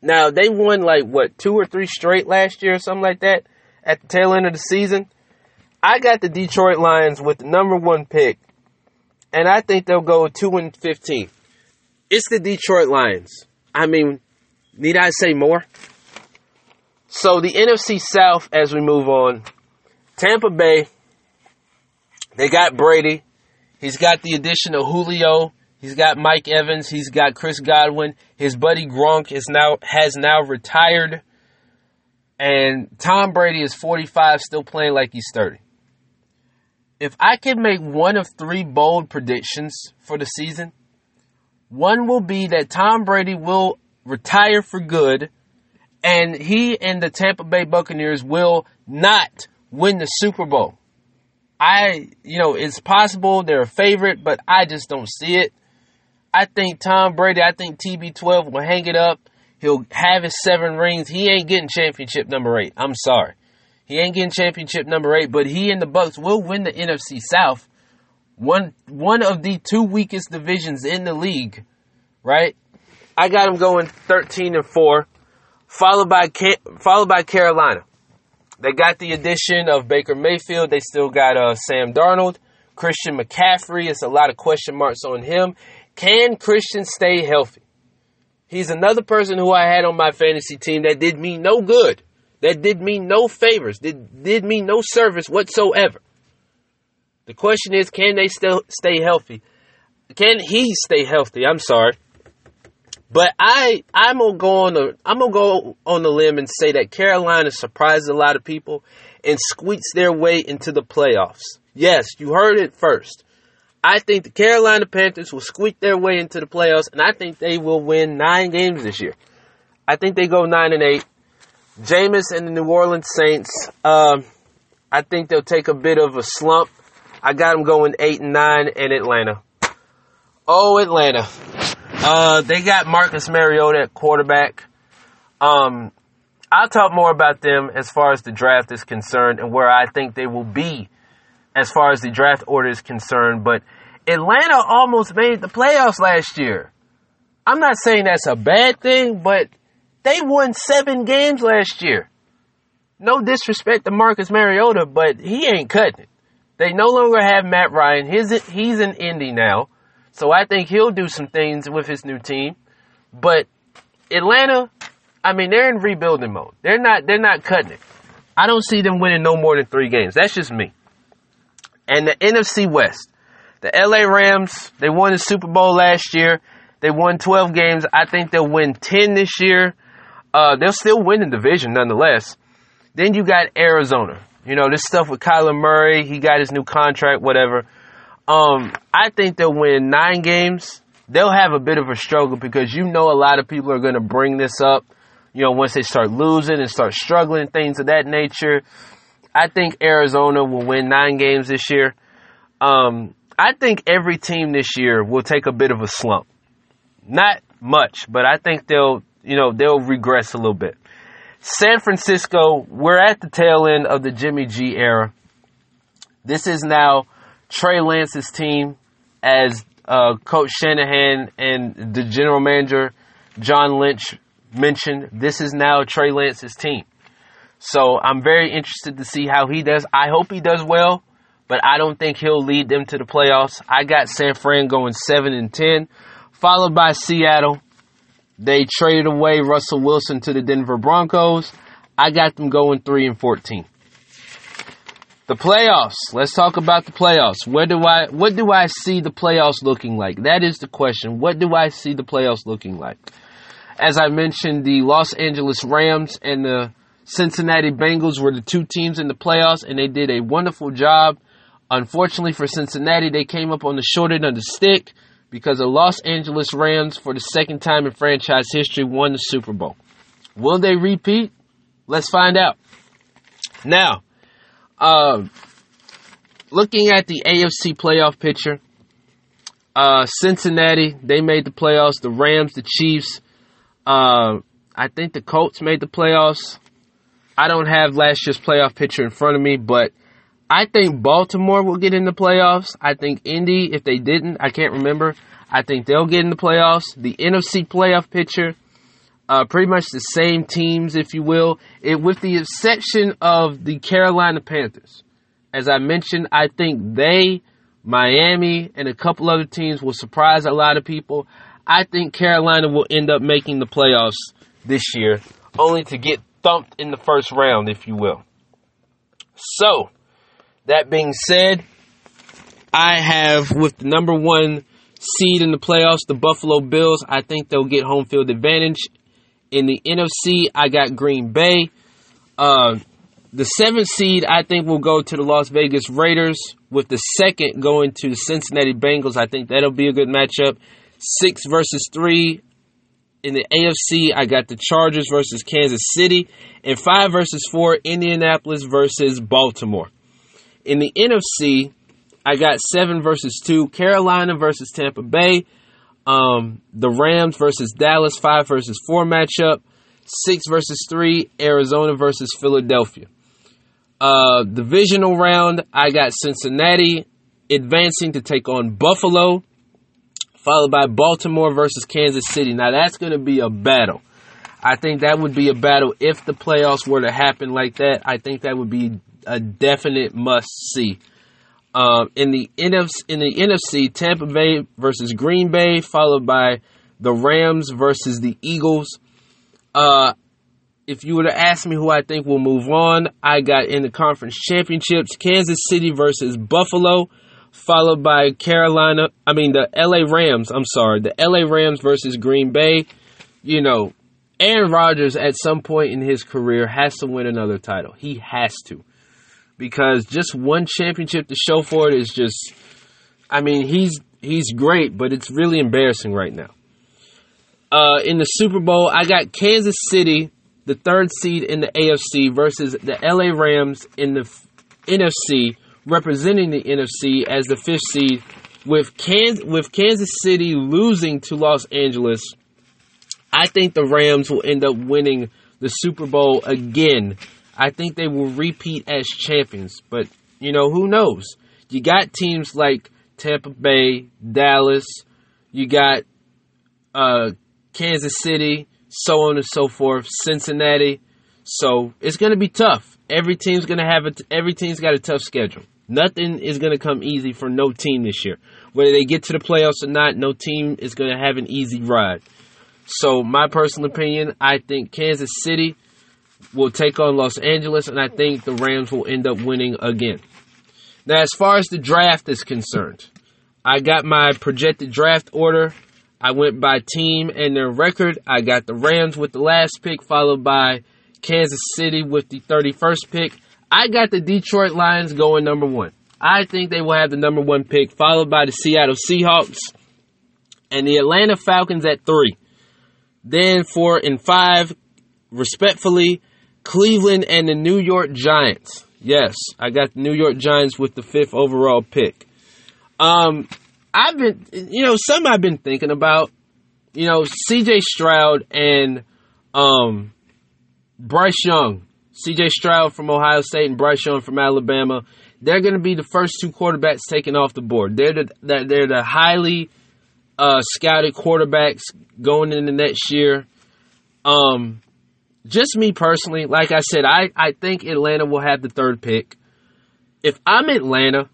[0.00, 3.46] Now they won like what two or three straight last year or something like that
[3.84, 5.06] at the tail end of the season.
[5.82, 8.38] I got the Detroit Lions with the number one pick,
[9.32, 11.28] and I think they'll go two and fifteen.
[12.08, 13.46] It's the Detroit Lions.
[13.74, 14.20] I mean,
[14.76, 15.64] need I say more?
[17.08, 19.42] So the NFC South, as we move on,
[20.16, 20.86] Tampa Bay.
[22.36, 23.22] They got Brady.
[23.80, 25.52] He's got the addition of Julio.
[25.78, 26.88] He's got Mike Evans.
[26.88, 28.14] He's got Chris Godwin.
[28.36, 31.22] His buddy Gronk is now has now retired.
[32.38, 35.58] And Tom Brady is 45, still playing like he's 30
[37.02, 40.70] if I can make one of three bold predictions for the season,
[41.68, 45.28] one will be that Tom Brady will retire for good
[46.04, 50.78] and he and the Tampa Bay Buccaneers will not win the Super Bowl.
[51.58, 55.52] I, you know, it's possible they're a favorite, but I just don't see it.
[56.32, 59.28] I think Tom Brady, I think TB12 will hang it up.
[59.62, 61.08] He'll have his seven rings.
[61.08, 62.72] He ain't getting championship number eight.
[62.76, 63.34] I'm sorry.
[63.84, 67.20] He ain't getting championship number eight, but he and the Bucs will win the NFC
[67.20, 67.68] South.
[68.34, 71.64] One one of the two weakest divisions in the league,
[72.24, 72.56] right?
[73.16, 75.06] I got him going 13 and 4,
[75.68, 76.28] followed by
[76.80, 77.84] followed by Carolina.
[78.58, 80.70] They got the addition of Baker Mayfield.
[80.70, 82.38] They still got uh, Sam Darnold,
[82.74, 83.88] Christian McCaffrey.
[83.88, 85.54] It's a lot of question marks on him.
[85.94, 87.61] Can Christian stay healthy?
[88.52, 92.02] He's another person who I had on my fantasy team that did me no good
[92.42, 96.00] that did me no favors, did, did me no service whatsoever.
[97.24, 99.42] The question is, can they still stay healthy?
[100.16, 101.46] Can he stay healthy?
[101.46, 101.92] I'm sorry.
[103.10, 106.72] But I I'm gonna go on the I'm gonna go on the limb and say
[106.72, 108.84] that Carolina surprised a lot of people
[109.22, 111.42] and squeaks their way into the playoffs.
[111.74, 113.22] Yes, you heard it first.
[113.84, 117.38] I think the Carolina Panthers will squeak their way into the playoffs, and I think
[117.38, 119.14] they will win nine games this year.
[119.88, 121.04] I think they go nine and eight.
[121.80, 123.50] Jameis and the New Orleans Saints,
[123.82, 124.24] um,
[124.90, 126.70] I think they'll take a bit of a slump.
[127.22, 129.42] I got them going eight and nine in Atlanta.
[130.46, 131.26] Oh, Atlanta.
[131.92, 134.64] Uh, they got Marcus Mariota at quarterback.
[135.40, 135.92] Um,
[136.50, 139.86] I'll talk more about them as far as the draft is concerned and where I
[139.86, 140.88] think they will be
[141.54, 143.44] as far as the draft order is concerned.
[143.44, 143.62] But
[144.06, 146.72] Atlanta almost made the playoffs last year.
[147.46, 149.48] I'm not saying that's a bad thing, but
[150.02, 152.08] they won seven games last year.
[152.98, 156.08] No disrespect to Marcus Mariota, but he ain't cutting it.
[156.58, 158.06] They no longer have Matt Ryan.
[158.06, 159.68] His, he's in Indy now.
[160.12, 162.54] So I think he'll do some things with his new team.
[163.12, 163.46] But
[164.10, 164.70] Atlanta,
[165.24, 166.54] I mean, they're in rebuilding mode.
[166.62, 167.80] They're not, they're not cutting it.
[168.36, 170.14] I don't see them winning no more than three games.
[170.14, 170.72] That's just me.
[171.88, 173.10] And the NFC West,
[173.60, 176.40] the LA Rams, they won the Super Bowl last year.
[176.80, 177.86] They won 12 games.
[177.92, 179.74] I think they'll win 10 this year.
[180.34, 182.36] Uh, they'll still win the division nonetheless.
[182.94, 184.20] Then you got Arizona.
[184.44, 187.66] You know, this stuff with Kyler Murray, he got his new contract, whatever.
[188.26, 190.82] Um, I think they'll win nine games.
[191.08, 193.78] They'll have a bit of a struggle because you know a lot of people are
[193.78, 194.84] going to bring this up.
[195.32, 198.62] You know, once they start losing and start struggling, things of that nature.
[199.34, 201.94] I think Arizona will win nine games this year.
[202.60, 206.26] Um, I think every team this year will take a bit of a slump.
[207.06, 210.76] Not much, but I think they'll you know, they'll regress a little bit.
[211.40, 215.12] San Francisco, we're at the tail end of the Jimmy G era.
[216.24, 217.06] This is now
[217.48, 218.76] Trey Lance's team
[219.22, 222.92] as uh, Coach Shanahan and the general manager
[223.38, 224.18] John Lynch
[224.54, 225.08] mentioned.
[225.12, 226.84] This is now Trey Lance's team.
[227.64, 229.86] So I'm very interested to see how he does.
[229.92, 231.04] I hope he does well,
[231.46, 233.62] but I don't think he'll lead them to the playoffs.
[233.68, 235.86] I got San Fran going 7 and 10,
[236.32, 237.60] followed by Seattle
[238.38, 241.52] they traded away Russell Wilson to the Denver Broncos.
[241.96, 243.64] I got them going 3 and 14.
[245.28, 245.94] The playoffs.
[246.12, 247.46] Let's talk about the playoffs.
[247.46, 250.24] Where do I what do I see the playoffs looking like?
[250.24, 251.20] That is the question.
[251.20, 252.98] What do I see the playoffs looking like?
[253.78, 256.72] As I mentioned, the Los Angeles Rams and the
[257.12, 261.18] Cincinnati Bengals were the two teams in the playoffs, and they did a wonderful job.
[261.70, 264.94] Unfortunately for Cincinnati, they came up on the short end of the stick
[265.28, 269.52] because the Los Angeles Rams, for the second time in franchise history, won the Super
[269.52, 269.76] Bowl.
[270.36, 271.32] Will they repeat?
[271.86, 272.56] Let's find out.
[273.62, 274.02] Now,
[274.78, 275.24] uh,
[276.50, 278.58] looking at the AFC playoff picture,
[279.76, 282.00] uh, Cincinnati, they made the playoffs.
[282.00, 283.20] The Rams, the Chiefs,
[283.86, 284.38] uh,
[284.74, 286.58] I think the Colts made the playoffs.
[287.42, 289.90] I don't have last year's playoff picture in front of me, but
[290.48, 292.76] I think Baltimore will get in the playoffs.
[292.80, 295.16] I think Indy, if they didn't, I can't remember.
[295.50, 296.84] I think they'll get in the playoffs.
[296.96, 298.54] The NFC playoff picture,
[299.28, 303.80] uh, pretty much the same teams, if you will, it, with the exception of the
[303.80, 305.02] Carolina Panthers.
[305.52, 307.42] As I mentioned, I think they,
[307.82, 311.26] Miami, and a couple other teams will surprise a lot of people.
[311.66, 314.32] I think Carolina will end up making the playoffs
[314.64, 315.20] this year,
[315.58, 318.22] only to get thumped in the first round, if you will.
[319.34, 319.90] So,
[320.66, 321.64] that being said,
[322.72, 324.64] I have with the number one
[325.00, 327.04] seed in the playoffs, the Buffalo Bills.
[327.08, 328.78] I think they'll get home field advantage.
[329.50, 331.70] In the NFC, I got Green Bay.
[332.38, 332.78] Uh,
[333.32, 336.38] the seventh seed, I think, will go to the Las Vegas Raiders,
[336.70, 339.16] with the second going to the Cincinnati Bengals.
[339.16, 340.56] I think that'll be a good matchup.
[340.98, 342.40] Six versus three.
[343.22, 346.28] In the AFC, I got the Chargers versus Kansas City,
[346.64, 349.90] and five versus four, Indianapolis versus Baltimore.
[350.64, 351.72] In the NFC,
[352.26, 355.46] I got seven versus two, Carolina versus Tampa Bay,
[356.04, 359.62] um, the Rams versus Dallas, five versus four matchup,
[360.04, 363.06] six versus three, Arizona versus Philadelphia.
[364.00, 367.06] Uh, divisional round, I got Cincinnati
[367.48, 369.44] advancing to take on Buffalo,
[370.42, 372.52] followed by Baltimore versus Kansas City.
[372.52, 374.02] Now that's going to be a battle.
[374.62, 378.02] I think that would be a battle if the playoffs were to happen like that.
[378.04, 380.98] I think that would be a definite must see.
[381.74, 386.60] Um, in the NFC, in the NFC, Tampa Bay versus Green Bay, followed by
[387.00, 388.98] the Rams versus the Eagles.
[389.74, 390.12] Uh,
[390.86, 393.82] if you were to ask me who I think will move on, I got in
[393.82, 397.08] the conference championships Kansas City versus Buffalo,
[397.52, 399.10] followed by Carolina.
[399.26, 400.50] I mean, the LA Rams.
[400.50, 402.86] I'm sorry, the LA Rams versus Green Bay.
[403.42, 403.92] You know,
[404.40, 407.92] Aaron Rodgers at some point in his career has to win another title.
[407.92, 408.82] He has to
[409.58, 412.52] because just one championship to show for it is just
[413.30, 416.50] I mean, he's he's great, but it's really embarrassing right now.
[417.70, 420.30] Uh, in the Super Bowl, I got Kansas City,
[420.66, 424.30] the third seed in the AFC, versus the LA Rams in the
[424.86, 425.56] NFC,
[425.86, 428.22] representing the NFC as the fifth seed.
[428.64, 432.22] With Kansas, with Kansas City losing to Los Angeles,
[433.32, 437.16] I think the Rams will end up winning the Super Bowl again
[437.56, 439.80] I think they will repeat as champions.
[439.90, 440.08] But,
[440.38, 441.36] you know, who knows?
[441.68, 444.86] You got teams like Tampa Bay, Dallas,
[445.50, 446.02] you got
[446.94, 447.30] uh,
[447.72, 451.00] Kansas City, so on and so forth, Cincinnati.
[451.44, 452.96] So it's going to be tough.
[453.10, 455.62] Every team's going to have a, every team's got a tough schedule.
[455.92, 458.38] Nothing is going to come easy for no team this year.
[458.72, 461.50] Whether they get to the playoffs or not, no team is going to have an
[461.50, 462.22] easy ride.
[462.86, 465.76] So, my personal opinion, I think Kansas City
[466.54, 470.20] will take on Los Angeles, and I think the Rams will end up winning again.
[471.04, 473.06] Now, as far as the draft is concerned,
[473.62, 475.74] I got my projected draft order.
[476.18, 478.18] I went by team and their record.
[478.26, 480.84] I got the Rams with the last pick, followed by
[481.20, 483.32] Kansas City with the 31st pick.
[483.72, 485.92] I got the Detroit Lions going number one.
[486.20, 489.56] I think they will have the number one pick, followed by the Seattle Seahawks
[490.70, 492.36] and the Atlanta Falcons at three.
[493.24, 494.76] Then four and five,
[495.30, 496.20] respectfully,
[496.64, 498.84] Cleveland and the New York Giants.
[499.00, 502.28] Yes, I got the New York Giants with the fifth overall pick.
[503.00, 503.48] Um,
[503.94, 506.30] I've been, you know, some I've been thinking about,
[506.92, 507.80] you know, C.J.
[507.80, 509.02] Stroud and
[509.54, 510.12] um,
[510.98, 511.86] Bryce Young.
[512.24, 512.48] C.J.
[512.48, 515.02] Stroud from Ohio State and Bryce Young from Alabama.
[515.40, 517.96] They're going to be the first two quarterbacks taken off the board.
[517.96, 519.70] They're the they're the highly
[520.38, 521.82] uh, scouted quarterbacks
[522.20, 523.46] going into next year.
[524.24, 524.80] Um,
[525.46, 529.36] just me personally, like I said, I, I think Atlanta will have the third pick.
[530.22, 531.28] If I'm Atlanta,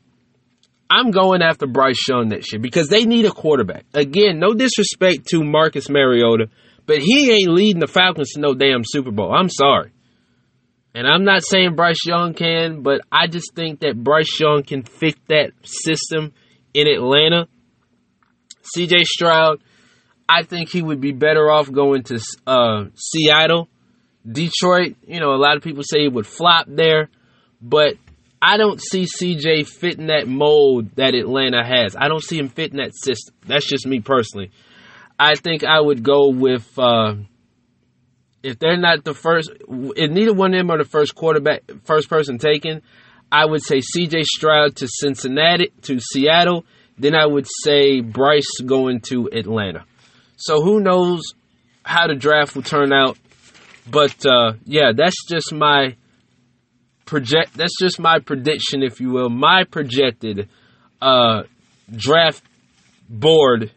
[0.91, 3.84] I'm going after Bryce Young next year because they need a quarterback.
[3.93, 6.49] Again, no disrespect to Marcus Mariota,
[6.86, 9.32] but he ain't leading the Falcons to no damn Super Bowl.
[9.32, 9.93] I'm sorry.
[10.99, 14.82] And I'm not saying Bryce Young can, but I just think that Bryce Young can
[14.82, 16.32] fit that system
[16.74, 17.46] in Atlanta.
[18.76, 19.62] CJ Stroud,
[20.28, 23.68] I think he would be better off going to uh, Seattle
[24.30, 27.09] Detroit, you know, a lot of people say it would flop there,
[27.62, 27.94] but
[28.42, 31.96] I don't see CJ fitting that mold that Atlanta has.
[31.96, 33.36] I don't see him fitting that system.
[33.46, 34.51] That's just me personally.
[35.16, 37.14] I think I would go with uh,
[38.49, 42.09] if they're not the first, if neither one of them are the first quarterback, first
[42.09, 42.82] person taken.
[43.30, 44.22] I would say C.J.
[44.24, 46.64] Stroud to Cincinnati to Seattle.
[46.96, 49.84] Then I would say Bryce going to Atlanta.
[50.36, 51.22] So who knows
[51.82, 53.18] how the draft will turn out?
[53.90, 55.96] But uh, yeah, that's just my
[57.05, 57.55] project.
[57.55, 59.28] That's just my prediction, if you will.
[59.28, 60.49] My projected
[61.01, 61.42] uh,
[61.94, 62.42] draft
[63.09, 63.72] board.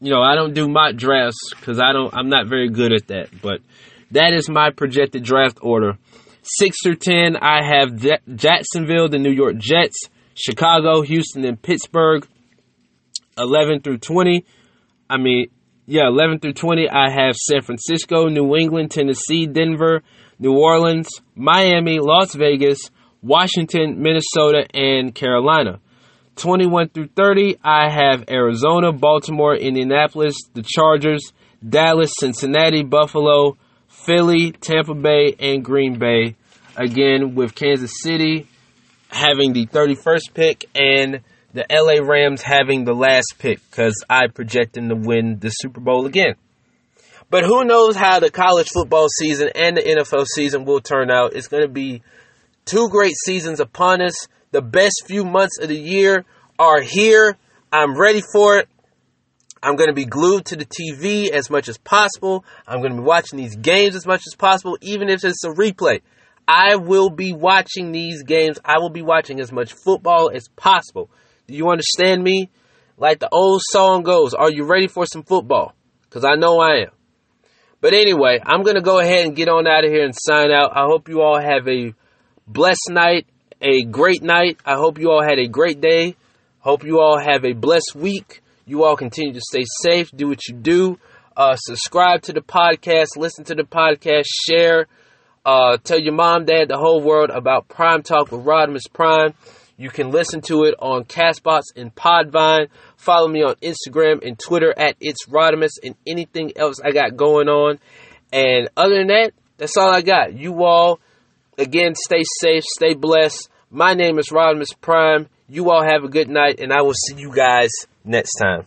[0.00, 2.14] You know, I don't do mock drafts because I don't.
[2.14, 3.28] I'm not very good at that.
[3.42, 3.60] But
[4.10, 5.98] that is my projected draft order.
[6.42, 8.00] Six through ten, I have
[8.34, 12.26] Jacksonville, the New York Jets, Chicago, Houston, and Pittsburgh.
[13.36, 14.44] Eleven through twenty,
[15.08, 15.48] I mean,
[15.86, 20.02] yeah, eleven through twenty, I have San Francisco, New England, Tennessee, Denver,
[20.38, 22.90] New Orleans, Miami, Las Vegas,
[23.22, 25.80] Washington, Minnesota, and Carolina.
[26.36, 31.32] 21 through 30, I have Arizona, Baltimore, Indianapolis, the Chargers,
[31.68, 33.56] Dallas, Cincinnati, Buffalo,
[34.08, 36.34] Philly, Tampa Bay, and Green Bay.
[36.76, 38.46] Again, with Kansas City
[39.10, 41.20] having the 31st pick and
[41.52, 45.80] the LA Rams having the last pick because I project them to win the Super
[45.80, 46.36] Bowl again.
[47.28, 51.34] But who knows how the college football season and the NFL season will turn out.
[51.34, 52.00] It's going to be
[52.64, 54.26] two great seasons upon us.
[54.52, 56.24] The best few months of the year
[56.58, 57.36] are here.
[57.70, 58.70] I'm ready for it.
[59.62, 62.44] I'm going to be glued to the TV as much as possible.
[62.66, 65.48] I'm going to be watching these games as much as possible, even if it's a
[65.48, 66.00] replay.
[66.46, 68.58] I will be watching these games.
[68.64, 71.10] I will be watching as much football as possible.
[71.46, 72.50] Do you understand me?
[72.96, 75.74] Like the old song goes, Are you ready for some football?
[76.02, 76.90] Because I know I am.
[77.80, 80.50] But anyway, I'm going to go ahead and get on out of here and sign
[80.50, 80.76] out.
[80.76, 81.94] I hope you all have a
[82.46, 83.26] blessed night,
[83.60, 84.58] a great night.
[84.64, 86.16] I hope you all had a great day.
[86.60, 88.42] Hope you all have a blessed week.
[88.68, 90.98] You all continue to stay safe, do what you do.
[91.34, 94.88] Uh, subscribe to the podcast, listen to the podcast, share,
[95.46, 99.32] uh, tell your mom, dad, the whole world about Prime Talk with Rodimus Prime.
[99.78, 102.68] You can listen to it on Castbox and Podbean.
[102.98, 107.48] Follow me on Instagram and Twitter at It's Rodimus and anything else I got going
[107.48, 107.78] on.
[108.34, 110.34] And other than that, that's all I got.
[110.34, 111.00] You all,
[111.56, 113.48] again, stay safe, stay blessed.
[113.70, 115.26] My name is Rodimus Prime.
[115.48, 117.70] You all have a good night, and I will see you guys
[118.08, 118.66] next time.